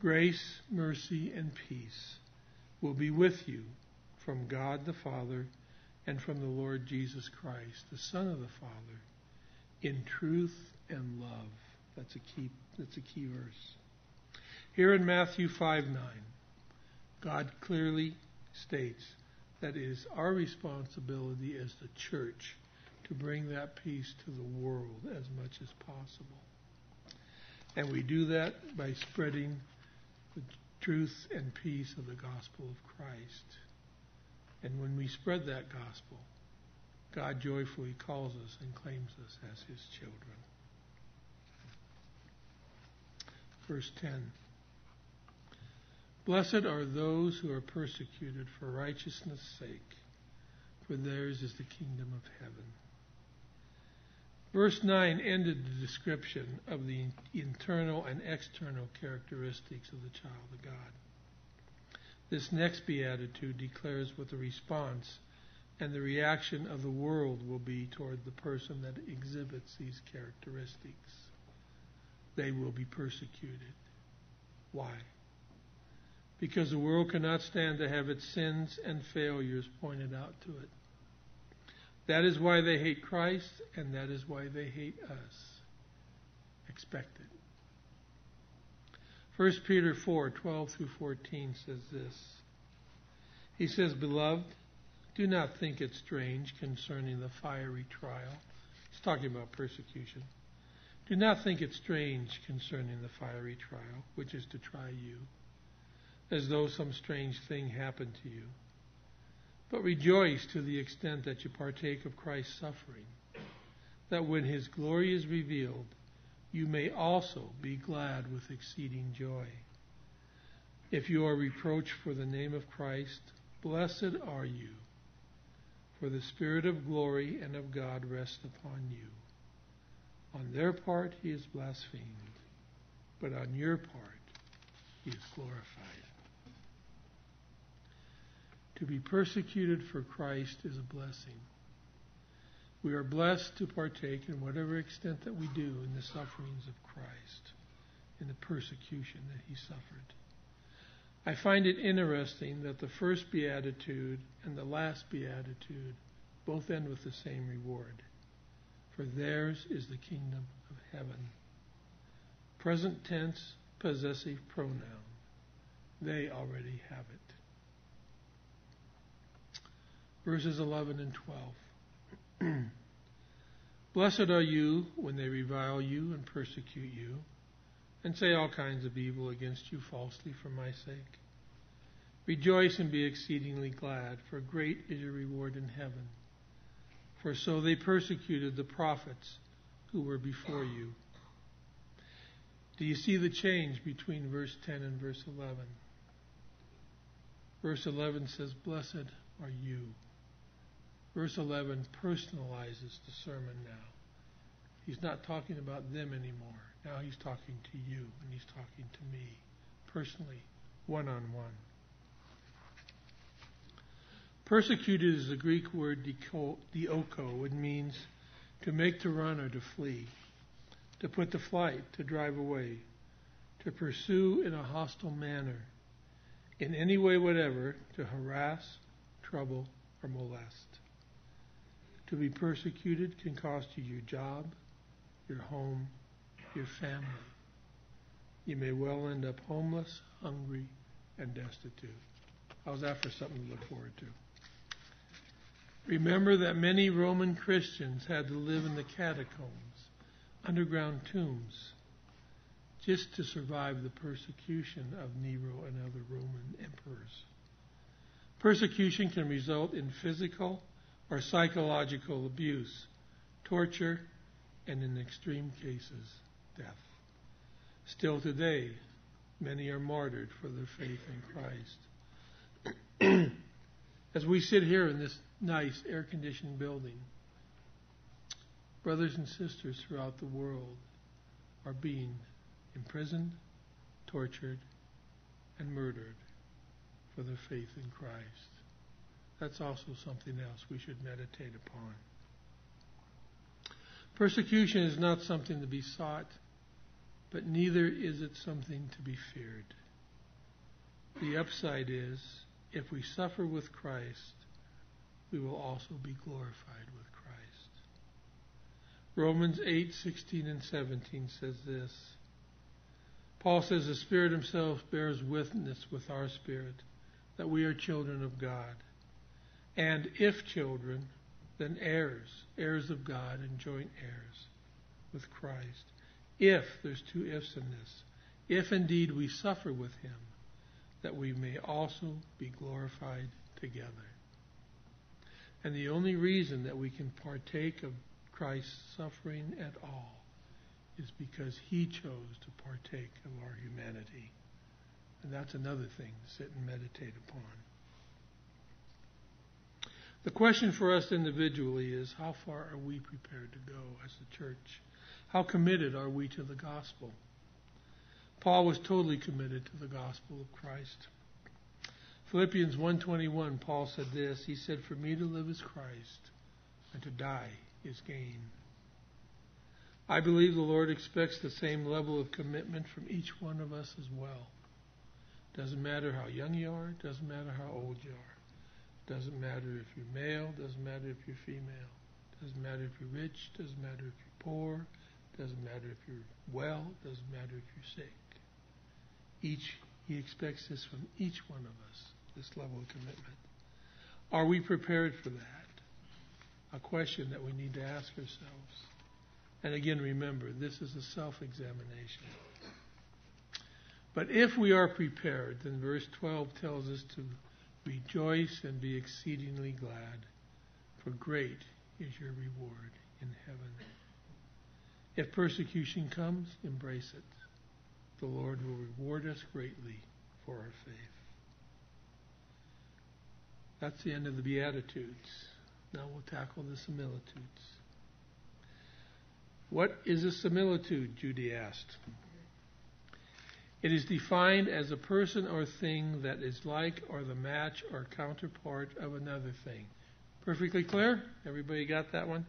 [0.00, 2.18] "Grace, mercy, and peace
[2.80, 3.64] will be with you
[4.18, 5.46] from God the Father
[6.06, 9.00] and from the Lord Jesus Christ, the Son of the Father,
[9.82, 11.48] in truth and love.
[11.96, 13.74] That's a key, that's a key verse.
[14.74, 16.00] Here in Matthew 5 9,
[17.20, 18.14] God clearly
[18.52, 19.04] states
[19.60, 22.56] that it is our responsibility as the church
[23.08, 26.42] to bring that peace to the world as much as possible.
[27.76, 29.58] And we do that by spreading
[30.34, 30.42] the
[30.80, 33.56] truth and peace of the gospel of Christ.
[34.62, 36.18] And when we spread that gospel,
[37.14, 40.36] God joyfully calls us and claims us as his children.
[43.66, 44.32] Verse 10
[46.24, 49.96] Blessed are those who are persecuted for righteousness' sake,
[50.86, 52.64] for theirs is the kingdom of heaven.
[54.52, 60.62] Verse 9 ended the description of the internal and external characteristics of the child of
[60.62, 60.72] God.
[62.30, 65.18] This next beatitude declares what the response
[65.80, 71.12] and the reaction of the world will be toward the person that exhibits these characteristics.
[72.34, 73.74] They will be persecuted.
[74.72, 74.92] Why?
[76.40, 80.68] Because the world cannot stand to have its sins and failures pointed out to it.
[82.08, 85.46] That is why they hate Christ, and that is why they hate us.
[86.68, 88.98] Expect it.
[89.36, 92.32] 1 Peter 4 12 through 14 says this.
[93.58, 94.54] He says, Beloved,
[95.14, 98.38] do not think it strange concerning the fiery trial.
[98.90, 100.22] He's talking about persecution.
[101.08, 105.18] Do not think it strange concerning the fiery trial, which is to try you,
[106.30, 108.44] as though some strange thing happened to you.
[109.70, 113.04] But rejoice to the extent that you partake of Christ's suffering,
[114.08, 115.86] that when his glory is revealed,
[116.52, 119.44] you may also be glad with exceeding joy.
[120.90, 123.20] If you are reproached for the name of Christ,
[123.60, 124.70] blessed are you
[126.00, 129.06] for the Spirit of glory and of God rests upon you.
[130.34, 132.04] On their part he is blasphemed,
[133.20, 134.02] but on your part
[135.04, 136.07] he is glorified.
[138.78, 141.40] To be persecuted for Christ is a blessing.
[142.84, 146.82] We are blessed to partake in whatever extent that we do in the sufferings of
[146.84, 147.52] Christ,
[148.20, 150.14] in the persecution that he suffered.
[151.26, 155.94] I find it interesting that the first beatitude and the last beatitude
[156.46, 158.02] both end with the same reward.
[158.94, 161.28] For theirs is the kingdom of heaven.
[162.58, 165.04] Present tense possessive pronoun.
[166.00, 167.27] They already have it.
[170.28, 171.16] Verses 11 and
[172.42, 172.64] 12.
[173.94, 177.14] Blessed are you when they revile you and persecute you
[178.04, 181.16] and say all kinds of evil against you falsely for my sake.
[182.26, 186.10] Rejoice and be exceedingly glad, for great is your reward in heaven.
[187.22, 189.38] For so they persecuted the prophets
[189.92, 190.92] who were before you.
[192.76, 195.56] Do you see the change between verse 10 and verse 11?
[197.62, 199.08] Verse 11 says, Blessed
[199.42, 199.94] are you.
[201.18, 203.88] Verse 11 personalizes the sermon now.
[204.86, 206.62] He's not talking about them anymore.
[206.84, 209.26] Now he's talking to you and he's talking to me
[209.92, 210.40] personally,
[210.86, 211.56] one on one.
[214.44, 217.44] Persecuted is the Greek word dioko.
[217.44, 217.98] It means
[218.62, 220.06] to make to run or to flee,
[221.00, 222.76] to put to flight, to drive away,
[223.64, 225.64] to pursue in a hostile manner,
[226.60, 228.76] in any way whatever, to harass,
[229.24, 229.66] trouble,
[230.04, 230.77] or molest.
[232.08, 234.46] To be persecuted can cost you your job,
[235.28, 235.88] your home,
[236.54, 237.06] your family.
[238.46, 240.64] You may well end up homeless, hungry,
[241.18, 241.90] and destitute.
[242.64, 244.06] How's that for something to look forward to?
[245.86, 249.88] Remember that many Roman Christians had to live in the catacombs,
[250.46, 251.72] underground tombs,
[252.84, 257.24] just to survive the persecution of Nero and other Roman emperors.
[258.38, 260.62] Persecution can result in physical
[261.10, 262.86] or psychological abuse,
[263.44, 264.00] torture,
[264.66, 266.12] and in extreme cases,
[266.56, 266.66] death.
[267.86, 268.70] Still today,
[269.40, 271.22] many are martyred for their faith in
[273.00, 273.30] Christ.
[274.14, 276.98] As we sit here in this nice air conditioned building,
[278.82, 280.76] brothers and sisters throughout the world
[281.64, 282.14] are being
[282.74, 283.32] imprisoned,
[284.06, 284.58] tortured,
[285.58, 286.16] and murdered
[287.14, 288.57] for their faith in Christ.
[289.40, 291.94] That's also something else we should meditate upon.
[294.16, 296.30] Persecution is not something to be sought,
[297.30, 299.74] but neither is it something to be feared.
[301.20, 302.20] The upside is,
[302.72, 304.34] if we suffer with Christ,
[305.30, 307.70] we will also be glorified with Christ.
[309.14, 312.16] Romans 8:16 and 17 says this.
[313.38, 316.82] Paul says the Spirit himself bears witness with our spirit
[317.36, 318.74] that we are children of God.
[319.76, 321.08] And if children,
[321.58, 324.46] then heirs, heirs of God and joint heirs
[325.12, 325.84] with Christ.
[326.38, 328.02] If, there's two ifs in this,
[328.48, 330.14] if indeed we suffer with him,
[331.02, 333.28] that we may also be glorified
[333.60, 333.88] together.
[335.64, 337.92] And the only reason that we can partake of
[338.32, 340.14] Christ's suffering at all
[340.98, 344.30] is because he chose to partake of our humanity.
[345.22, 347.42] And that's another thing to sit and meditate upon.
[350.24, 354.36] The question for us individually is how far are we prepared to go as a
[354.36, 354.80] church?
[355.28, 357.12] How committed are we to the gospel?
[358.40, 361.08] Paul was totally committed to the gospel of Christ.
[362.26, 366.30] Philippians 1:21 Paul said this, he said for me to live is Christ
[366.92, 367.50] and to die
[367.84, 368.50] is gain.
[370.08, 373.94] I believe the Lord expects the same level of commitment from each one of us
[373.98, 374.48] as well.
[375.54, 378.37] Doesn't matter how young you are, doesn't matter how old you are.
[379.08, 381.90] Doesn't matter if you're male, doesn't matter if you're female.
[382.42, 384.86] Doesn't matter if you're rich, doesn't matter if you're poor,
[385.38, 388.12] doesn't matter if you're well, doesn't matter if you're sick.
[389.42, 392.02] Each he expects this from each one of us,
[392.34, 393.38] this level of commitment.
[394.32, 395.44] Are we prepared for that?
[396.72, 398.74] A question that we need to ask ourselves.
[399.62, 402.24] And again, remember, this is a self examination.
[404.14, 407.24] But if we are prepared, then verse 12 tells us to
[407.88, 410.26] rejoice and be exceedingly glad,
[411.02, 411.62] for great
[411.98, 413.72] is your reward in heaven.
[415.16, 417.24] If persecution comes, embrace it.
[418.20, 420.02] The Lord will reward us greatly
[420.44, 420.94] for our faith.
[423.80, 425.46] That's the end of the Beatitudes.
[425.94, 427.22] Now we'll tackle the similitudes.
[429.70, 431.16] What is a similitude?
[431.16, 431.96] Judy asked.
[433.80, 438.06] It is defined as a person or thing that is like or the match or
[438.16, 439.86] counterpart of another thing.
[440.44, 441.22] Perfectly clear?
[441.46, 442.44] Everybody got that one?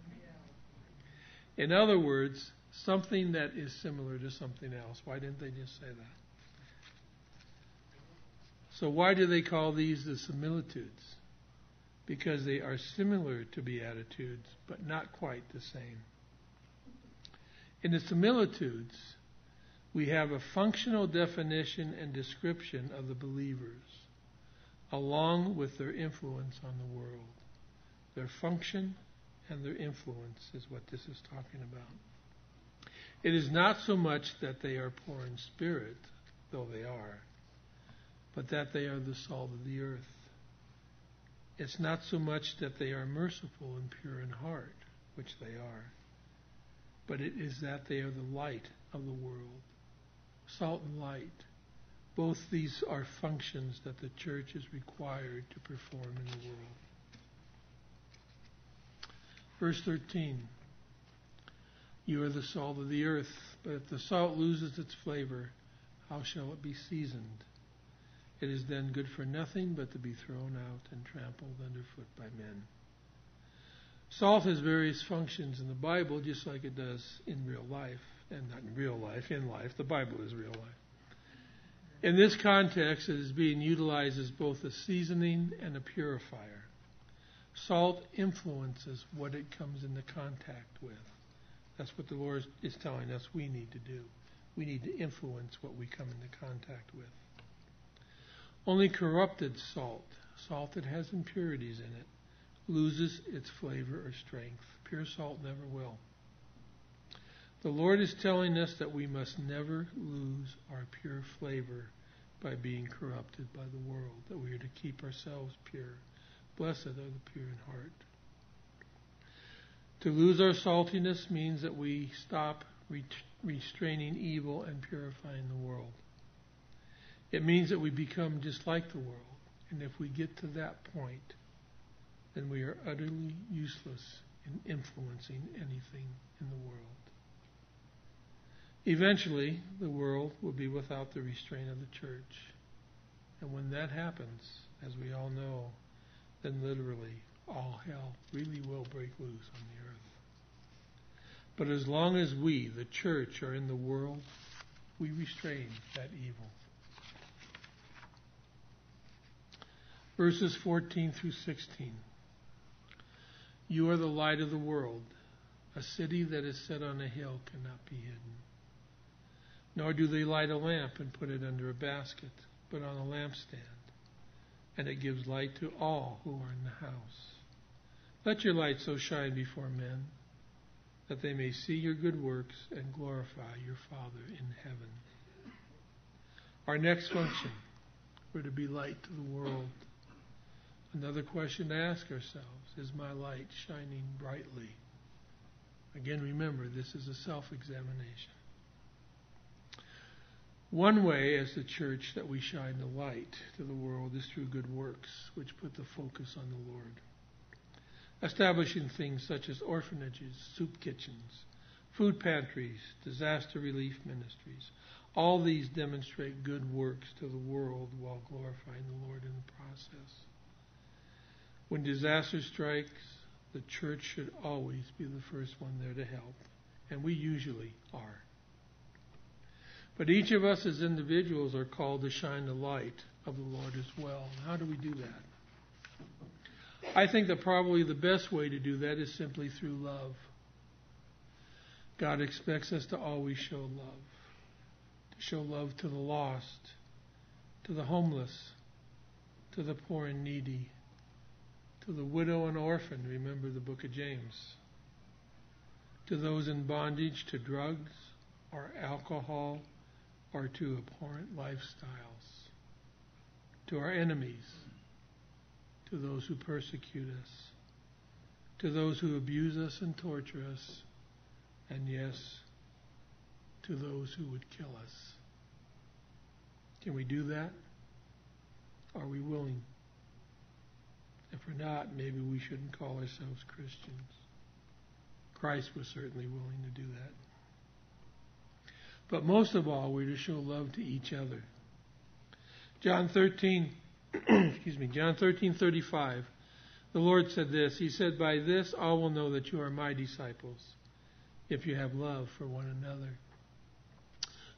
[1.58, 5.02] In other words, something that is similar to something else.
[5.06, 6.08] Why didn't they just say that?
[8.72, 11.16] So, why do they call these the similitudes?
[12.06, 16.00] Because they are similar to Beatitudes, but not quite the same.
[17.84, 18.96] In the similitudes,
[19.94, 23.82] we have a functional definition and description of the believers,
[24.92, 27.28] along with their influence on the world.
[28.16, 28.96] Their function
[29.50, 32.92] and their influence is what this is talking about.
[33.24, 35.98] It is not so much that they are poor in spirit,
[36.52, 37.20] though they are,
[38.36, 40.16] but that they are the salt of the earth.
[41.58, 44.76] It's not so much that they are merciful and pure in heart,
[45.16, 45.92] which they are,
[47.08, 49.62] but it is that they are the light of the world.
[50.58, 51.30] Salt and light.
[52.16, 56.76] Both these are functions that the church is required to perform in the world.
[59.60, 60.48] Verse 13.
[62.06, 63.32] You are the salt of the earth,
[63.64, 65.52] but if the salt loses its flavor,
[66.10, 67.44] how shall it be seasoned?
[68.42, 72.26] It is then good for nothing but to be thrown out and trampled underfoot by
[72.38, 72.64] men.
[74.10, 78.02] Salt has various functions in the Bible, just like it does in real life.
[78.32, 79.76] And not in real life, in life.
[79.78, 80.80] The Bible is real life.
[82.02, 86.64] In this context, it is being utilized as both a seasoning and a purifier.
[87.54, 90.94] Salt influences what it comes into contact with.
[91.78, 94.02] That's what the Lord is telling us we need to do.
[94.56, 97.10] We need to influence what we come into contact with.
[98.68, 100.06] Only corrupted salt,
[100.48, 102.06] salt that has impurities in it,
[102.68, 104.64] loses its flavor or strength.
[104.84, 105.98] Pure salt never will.
[107.62, 111.90] The Lord is telling us that we must never lose our pure flavor
[112.42, 115.98] by being corrupted by the world, that we are to keep ourselves pure.
[116.56, 117.92] Blessed are the pure in heart.
[120.02, 122.64] To lose our saltiness means that we stop
[123.44, 125.92] restraining evil and purifying the world.
[127.34, 129.20] It means that we become just like the world.
[129.70, 131.34] And if we get to that point,
[132.34, 136.08] then we are utterly useless in influencing anything
[136.40, 137.09] in the world.
[138.86, 142.54] Eventually, the world will be without the restraint of the church.
[143.42, 145.66] And when that happens, as we all know,
[146.42, 147.14] then literally
[147.48, 150.00] all hell really will break loose on the earth.
[151.58, 154.22] But as long as we, the church, are in the world,
[155.00, 156.50] we restrain that evil.
[160.18, 161.92] Verses 14 through 16.
[163.68, 165.04] You are the light of the world.
[165.76, 168.20] A city that is set on a hill cannot be hidden.
[169.80, 172.34] Nor do they light a lamp and put it under a basket,
[172.70, 173.88] but on a lampstand,
[174.78, 177.28] and it gives light to all who are in the house.
[178.26, 180.04] Let your light so shine before men
[181.08, 184.90] that they may see your good works and glorify your Father in heaven.
[186.68, 187.52] Our next function,
[188.34, 189.70] we're to be light to the world.
[190.94, 194.76] Another question to ask ourselves is my light shining brightly?
[195.96, 198.39] Again, remember, this is a self examination.
[200.72, 204.46] One way as the church that we shine the light to the world is through
[204.46, 206.94] good works, which put the focus on the Lord.
[208.22, 211.46] establishing things such as orphanages, soup kitchens,
[211.92, 214.72] food pantries, disaster relief ministries.
[215.16, 220.16] All these demonstrate good works to the world while glorifying the Lord in the process.
[221.70, 222.92] When disaster strikes,
[223.54, 226.36] the church should always be the first one there to help,
[226.90, 228.22] and we usually are.
[230.00, 233.76] But each of us as individuals are called to shine the light of the Lord
[233.76, 234.30] as well.
[234.48, 236.96] How do we do that?
[236.96, 240.16] I think that probably the best way to do that is simply through love.
[241.98, 244.00] God expects us to always show love,
[245.18, 246.72] to show love to the lost,
[247.66, 248.52] to the homeless,
[249.56, 250.70] to the poor and needy,
[251.84, 253.06] to the widow and orphan.
[253.06, 254.54] Remember the book of James.
[256.08, 257.92] To those in bondage to drugs
[258.54, 259.60] or alcohol
[260.34, 262.50] or to abhorrent lifestyles.
[263.68, 264.46] To our enemies
[265.90, 267.52] to those who persecute us,
[268.60, 270.82] to those who abuse us and torture us,
[271.70, 272.40] and yes,
[273.64, 275.14] to those who would kill us.
[276.82, 277.52] Can we do that?
[278.96, 279.62] Are we willing?
[281.32, 284.12] If we're not, maybe we shouldn't call ourselves Christians.
[285.34, 287.19] Christ was certainly willing to do that.
[289.10, 291.44] But most of all, we're to show love to each other.
[292.82, 293.70] John 13
[294.14, 296.24] excuse me, John 13:35.
[296.94, 297.78] The Lord said this.
[297.78, 300.60] He said, "By this all will know that you are my disciples,
[301.50, 303.18] if you have love for one another."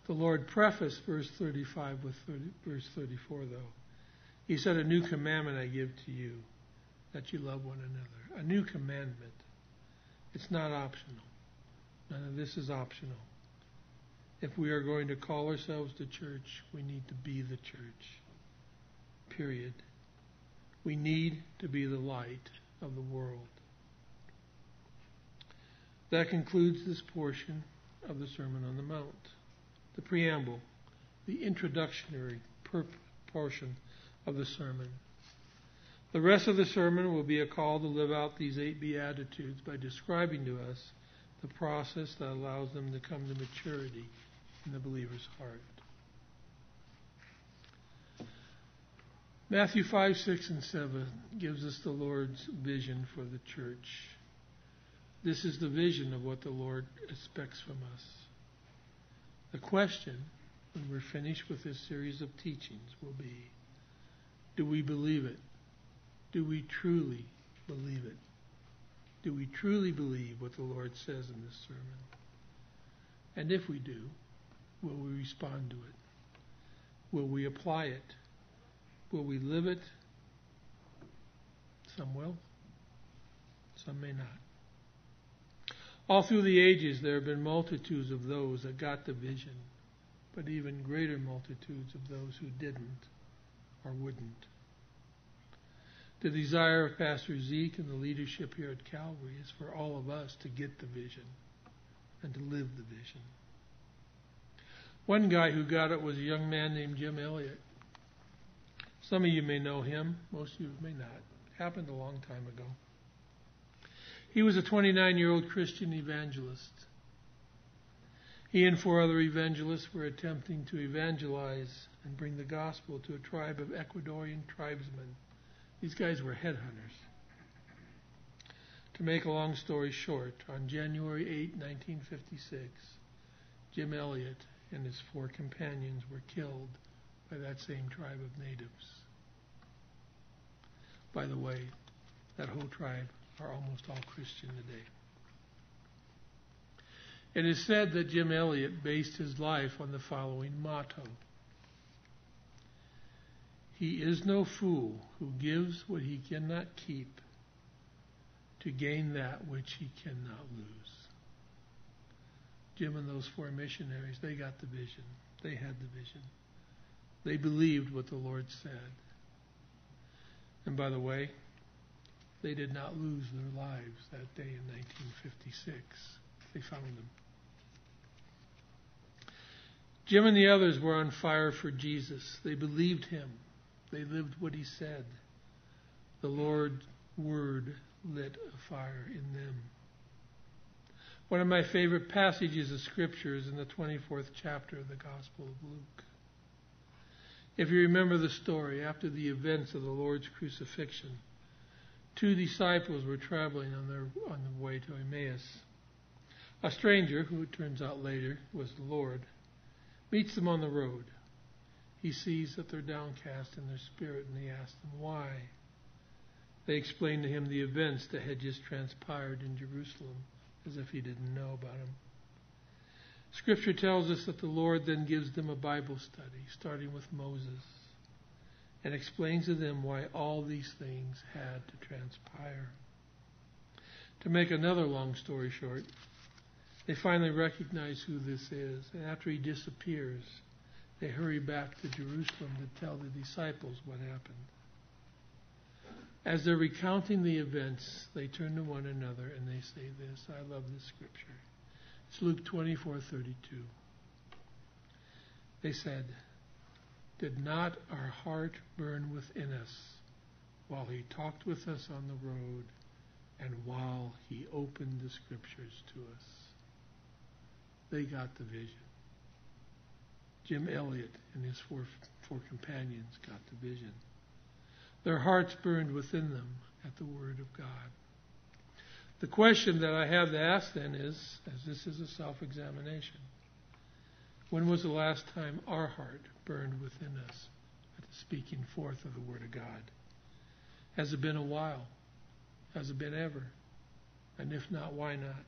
[0.08, 3.58] The Lord prefaced verse 35 with 30, verse 34, though.
[4.48, 6.42] He said, "A new commandment I give to you,
[7.12, 9.34] that you love one another." A new commandment.
[10.34, 11.26] It's not optional.
[12.10, 13.18] None of this is optional.
[14.42, 18.22] If we are going to call ourselves the church, we need to be the church
[19.30, 19.74] period.
[20.84, 22.50] We need to be the light
[22.82, 23.48] of the world.
[26.10, 27.64] That concludes this portion
[28.10, 29.30] of the Sermon on the Mount.
[29.96, 30.60] The preamble,
[31.28, 32.40] the introductory
[33.32, 33.76] portion
[34.26, 34.90] of the sermon.
[36.14, 39.62] The rest of the sermon will be a call to live out these eight Beatitudes
[39.62, 40.92] by describing to us
[41.42, 44.06] the process that allows them to come to maturity
[44.66, 45.62] in the believer's heart.
[49.50, 51.08] Matthew 5, 6, and 7
[51.38, 54.08] gives us the Lord's vision for the church.
[55.24, 58.04] This is the vision of what the Lord expects from us.
[59.52, 60.18] The question,
[60.74, 63.50] when we're finished with this series of teachings, will be
[64.56, 65.40] do we believe it?
[66.32, 67.26] Do we truly
[67.68, 68.18] believe it?
[69.24, 71.84] Do we truly believe what the Lord says in this sermon?
[73.36, 74.02] And if we do,
[74.82, 75.96] will we respond to it?
[77.12, 78.16] Will we apply it?
[79.12, 79.82] Will we live it?
[81.98, 82.38] Some will,
[83.76, 84.28] some may not.
[86.10, 89.56] All through the ages, there have been multitudes of those that got the vision,
[90.36, 93.08] but even greater multitudes of those who didn't
[93.86, 94.46] or wouldn't.
[96.22, 100.10] The desire of Pastor Zeke and the leadership here at Calvary is for all of
[100.10, 101.26] us to get the vision
[102.22, 103.22] and to live the vision.
[105.06, 107.60] One guy who got it was a young man named Jim Elliot.
[109.02, 111.22] Some of you may know him, most of you may not.
[111.58, 112.66] Happened a long time ago.
[114.34, 116.86] He was a 29 year old Christian evangelist.
[118.52, 123.20] He and four other evangelists were attempting to evangelize and bring the gospel to a
[123.20, 125.16] tribe of Ecuadorian tribesmen.
[125.82, 126.98] These guys were headhunters.
[128.96, 132.70] To make a long story short, on January 8, 1956,
[133.74, 136.70] Jim Elliot and his four companions were killed
[137.30, 138.86] by that same tribe of natives.
[141.14, 141.62] By the way,
[142.38, 143.08] that whole tribe
[143.40, 144.84] are almost all Christian today.
[147.34, 151.04] It is said that Jim Elliot based his life on the following motto
[153.82, 157.20] He is no fool who gives what he cannot keep
[158.60, 161.01] to gain that which he cannot lose.
[162.82, 165.04] Jim and those four missionaries, they got the vision.
[165.44, 166.22] They had the vision.
[167.24, 168.72] They believed what the Lord said.
[170.66, 171.30] And by the way,
[172.42, 175.78] they did not lose their lives that day in 1956.
[176.56, 177.08] They found them.
[180.08, 182.40] Jim and the others were on fire for Jesus.
[182.44, 183.30] They believed him.
[183.92, 185.06] They lived what he said.
[186.22, 186.82] The Lord's
[187.16, 187.76] word
[188.12, 189.56] lit a fire in them.
[191.32, 195.46] One of my favorite passages of Scripture is in the 24th chapter of the Gospel
[195.46, 196.04] of Luke.
[197.56, 201.20] If you remember the story, after the events of the Lord's crucifixion,
[202.18, 205.60] two disciples were traveling on their on the way to Emmaus.
[206.64, 209.22] A stranger, who it turns out later was the Lord,
[210.12, 211.06] meets them on the road.
[212.02, 215.30] He sees that they're downcast in their spirit and he asks them why.
[216.66, 220.26] They explain to him the events that had just transpired in Jerusalem
[220.68, 221.96] as if he didn't know about them.
[223.34, 227.64] Scripture tells us that the Lord then gives them a Bible study, starting with Moses,
[228.84, 232.70] and explains to them why all these things had to transpire.
[234.22, 235.84] To make another long story short,
[236.88, 240.24] they finally recognize who this is, and after he disappears,
[241.00, 244.36] they hurry back to Jerusalem to tell the disciples what happened.
[246.24, 250.28] As they're recounting the events, they turn to one another and they say this.
[250.30, 251.40] I love this scripture.
[252.10, 253.34] It's Luke 24:32.
[255.62, 256.06] They said,
[257.18, 259.96] "Did not our heart burn within us
[260.68, 262.66] while he talked with us on the road
[263.40, 266.24] and while he opened the scriptures to us?"
[267.90, 268.78] They got the vision.
[270.44, 271.88] Jim Elliot and his four,
[272.22, 273.94] four companions got the vision.
[275.04, 277.68] Their hearts burned within them at the Word of God.
[279.20, 283.20] The question that I have to ask then is, as this is a self examination,
[284.50, 287.48] when was the last time our heart burned within us
[287.98, 289.92] at the speaking forth of the Word of God?
[290.98, 291.88] Has it been a while?
[292.74, 293.44] Has it been ever?
[294.38, 295.46] And if not, why not?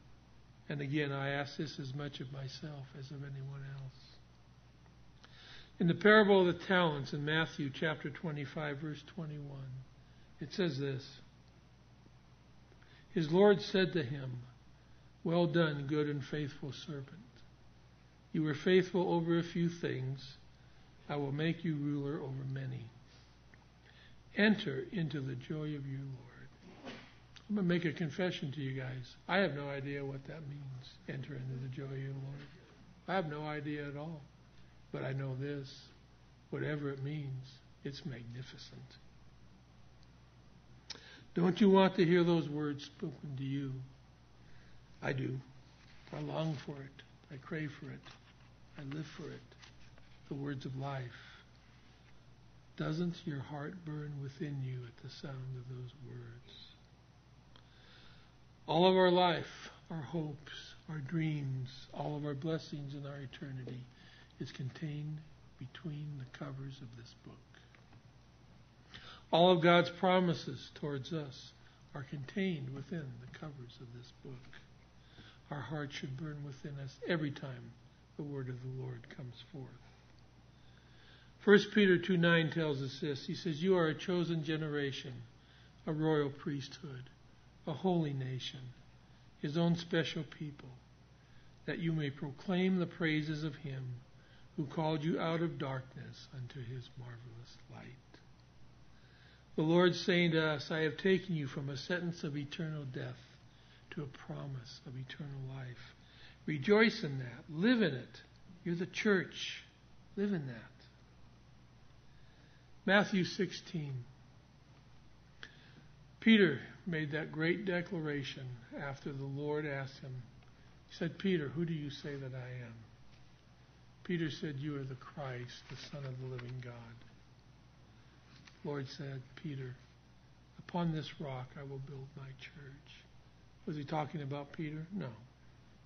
[0.70, 4.13] And again, I ask this as much of myself as of anyone else.
[5.84, 9.50] In the parable of the talents in Matthew chapter 25, verse 21,
[10.40, 11.20] it says this
[13.10, 14.32] His Lord said to him,
[15.26, 17.10] Well done, good and faithful servant.
[18.32, 20.38] You were faithful over a few things.
[21.10, 22.86] I will make you ruler over many.
[24.38, 26.94] Enter into the joy of your Lord.
[27.50, 29.18] I'm going to make a confession to you guys.
[29.28, 32.40] I have no idea what that means, enter into the joy of your Lord.
[33.10, 34.22] I have no idea at all.
[34.94, 35.82] But I know this
[36.52, 37.50] whatever it means,
[37.84, 38.80] it's magnificent.
[41.34, 43.74] Don't you want to hear those words spoken to you?
[45.02, 45.40] I do.
[46.16, 47.34] I long for it.
[47.34, 48.00] I crave for it.
[48.78, 49.42] I live for it.
[50.28, 51.02] The words of life.
[52.78, 56.68] Doesn't your heart burn within you at the sound of those words?
[58.68, 63.82] All of our life, our hopes, our dreams, all of our blessings in our eternity
[64.40, 65.20] is contained
[65.60, 67.36] between the covers of this book.
[69.32, 71.52] All of God's promises towards us
[71.96, 74.34] are contained within the covers of this book.
[75.50, 77.72] Our heart should burn within us every time
[78.18, 79.68] the word of the Lord comes forth.
[81.46, 83.26] 1 Peter 2 9 tells us this.
[83.26, 85.14] He says, You are a chosen generation,
[85.86, 87.10] a royal priesthood,
[87.68, 88.62] a holy nation,
[89.42, 90.70] his own special people,
[91.66, 93.84] that you may proclaim the praises of him
[94.58, 97.88] who called you out of darkness unto his marvelous light.
[99.56, 103.20] The Lord saying to us, I have taken you from a sentence of eternal death
[103.92, 105.96] to a promise of eternal life.
[106.46, 107.44] Rejoice in that.
[107.50, 108.22] Live in it.
[108.64, 109.64] You're the church.
[110.16, 110.56] Live in that.
[112.86, 113.94] Matthew 16.
[116.20, 118.46] Peter made that great declaration
[118.82, 120.24] after the Lord asked him.
[120.90, 122.74] He said, Peter, who do you say that I am?
[124.04, 126.74] Peter said, You are the Christ, the Son of the living God.
[128.62, 129.76] The Lord said, Peter,
[130.60, 132.96] upon this rock I will build my church.
[133.66, 134.86] Was he talking about Peter?
[134.94, 135.08] No.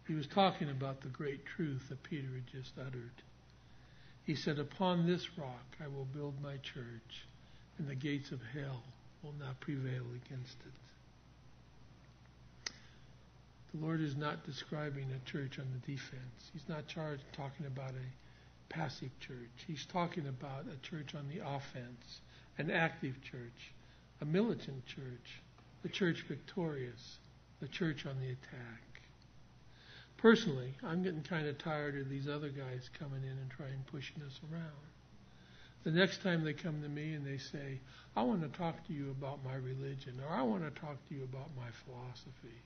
[0.07, 3.11] He was talking about the great truth that Peter had just uttered.
[4.23, 7.25] He said, Upon this rock I will build my church,
[7.77, 8.83] and the gates of hell
[9.21, 10.86] will not prevail against it.
[13.77, 16.49] The Lord is not describing a church on the defense.
[16.51, 19.65] He's not charged talking about a passive church.
[19.67, 22.21] He's talking about a church on the offense,
[22.57, 23.73] an active church,
[24.19, 25.41] a militant church,
[25.83, 27.17] the church victorious,
[27.59, 29.01] the church on the attack.
[30.17, 34.23] Personally, I'm getting kind of tired of these other guys coming in and trying pushing
[34.23, 34.63] us around.
[35.83, 37.79] The next time they come to me and they say,
[38.15, 41.13] I want to talk to you about my religion, or I want to talk to
[41.13, 42.57] you about my philosophy,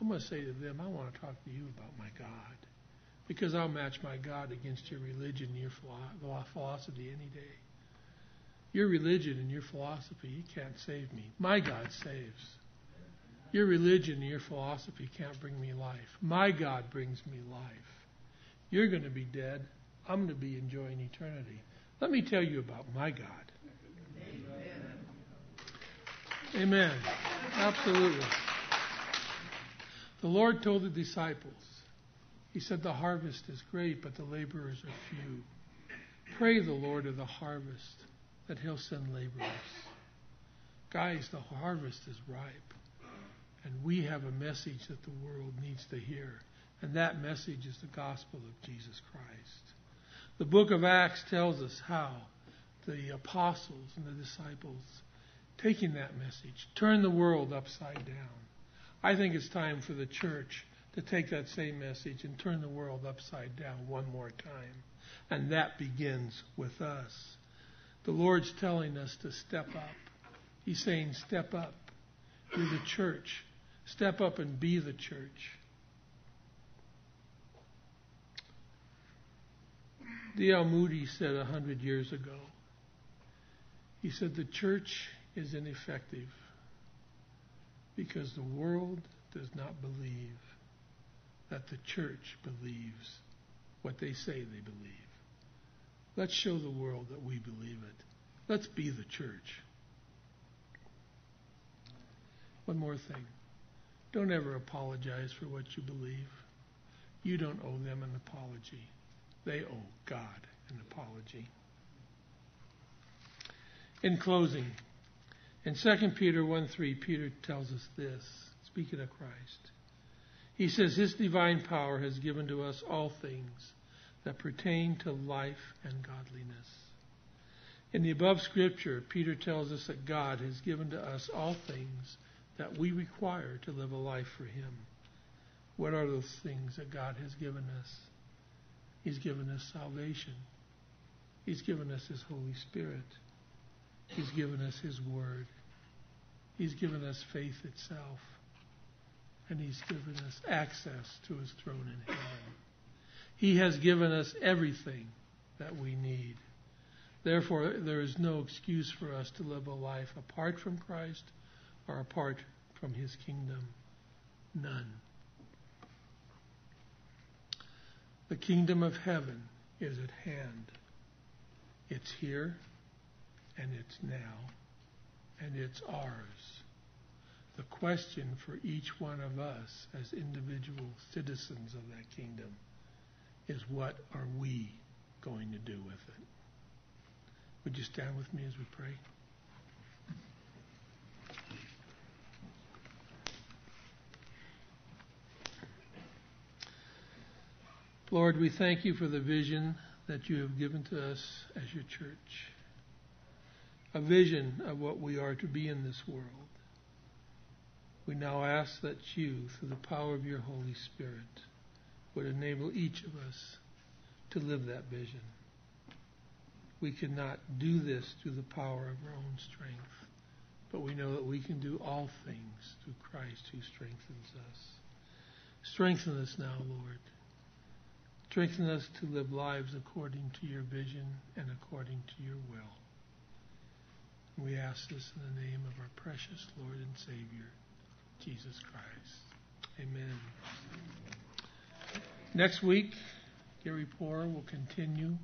[0.00, 2.28] I'm going to say to them, I want to talk to you about my God.
[3.26, 5.70] Because I'll match my God against your religion and your
[6.52, 7.56] philosophy any day.
[8.72, 11.32] Your religion and your philosophy, you can't save me.
[11.38, 12.58] My God saves.
[13.52, 16.18] Your religion and your philosophy can't bring me life.
[16.20, 17.62] My God brings me life.
[18.70, 19.64] You're going to be dead.
[20.08, 21.62] I'm going to be enjoying eternity.
[22.00, 23.52] Let me tell you about my God.
[26.56, 26.90] Amen.
[26.90, 26.92] Amen.
[27.54, 28.26] Absolutely.
[30.24, 31.52] The Lord told the disciples,
[32.54, 35.42] He said, The harvest is great, but the laborers are few.
[36.38, 38.04] Pray the Lord of the harvest
[38.48, 39.44] that He'll send laborers.
[40.90, 42.72] Guys, the harvest is ripe.
[43.64, 46.40] And we have a message that the world needs to hear.
[46.80, 49.74] And that message is the gospel of Jesus Christ.
[50.38, 52.12] The book of Acts tells us how
[52.86, 55.02] the apostles and the disciples
[55.58, 58.44] taking that message turned the world upside down.
[59.04, 62.68] I think it's time for the church to take that same message and turn the
[62.70, 64.82] world upside down one more time.
[65.28, 67.36] And that begins with us.
[68.04, 69.90] The Lord's telling us to step up.
[70.64, 71.74] He's saying, step up.
[72.56, 73.44] You're the church.
[73.84, 75.58] Step up and be the church.
[80.38, 80.64] D.L.
[80.64, 82.38] Moody said a hundred years ago,
[84.00, 86.28] he said, the church is ineffective
[87.96, 89.00] because the world
[89.32, 90.38] does not believe
[91.50, 93.18] that the church believes
[93.82, 94.92] what they say they believe.
[96.16, 98.04] Let's show the world that we believe it.
[98.48, 99.60] Let's be the church.
[102.66, 103.26] One more thing.
[104.12, 106.30] Don't ever apologize for what you believe.
[107.24, 108.86] You don't owe them an apology.
[109.44, 110.20] They owe God
[110.70, 111.48] an apology.
[114.02, 114.66] In closing,
[115.64, 118.24] in 2 Peter 1 3, Peter tells us this,
[118.66, 119.70] speaking of Christ.
[120.56, 123.72] He says, His divine power has given to us all things
[124.24, 126.68] that pertain to life and godliness.
[127.92, 132.16] In the above scripture, Peter tells us that God has given to us all things
[132.56, 134.76] that we require to live a life for Him.
[135.76, 137.96] What are those things that God has given us?
[139.02, 140.34] He's given us salvation.
[141.44, 143.04] He's given us His Holy Spirit.
[144.08, 145.46] He's given us His Word.
[146.58, 148.20] He's given us faith itself.
[149.48, 152.54] And He's given us access to His throne in heaven.
[153.36, 155.08] He has given us everything
[155.58, 156.36] that we need.
[157.24, 161.24] Therefore, there is no excuse for us to live a life apart from Christ
[161.88, 162.36] or apart
[162.80, 163.68] from His kingdom.
[164.54, 164.92] None.
[168.28, 169.42] The kingdom of heaven
[169.80, 170.70] is at hand.
[171.90, 172.56] It's here
[173.58, 174.50] and it's now,
[175.40, 176.62] and it's ours.
[177.56, 182.56] The question for each one of us as individual citizens of that kingdom
[183.46, 184.72] is what are we
[185.20, 186.24] going to do with it?
[187.64, 188.94] Would you stand with me as we pray?
[198.10, 199.74] Lord, we thank you for the vision
[200.06, 202.53] that you have given to us as your church
[203.94, 206.24] a vision of what we are to be in this world.
[208.06, 211.40] We now ask that you, through the power of your Holy Spirit,
[212.14, 213.56] would enable each of us
[214.30, 215.20] to live that vision.
[216.80, 219.78] We cannot do this through the power of our own strength,
[220.72, 224.58] but we know that we can do all things through Christ who strengthens us.
[225.62, 226.98] Strengthen us now, Lord.
[228.28, 232.83] Strengthen us to live lives according to your vision and according to your will.
[234.36, 237.50] We ask this in the name of our precious Lord and Savior,
[238.20, 239.20] Jesus Christ.
[239.78, 240.18] Amen.
[242.34, 242.94] Next week,
[243.62, 245.16] Gary Poor will continue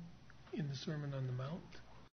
[0.53, 1.80] in the Sermon on the Mount.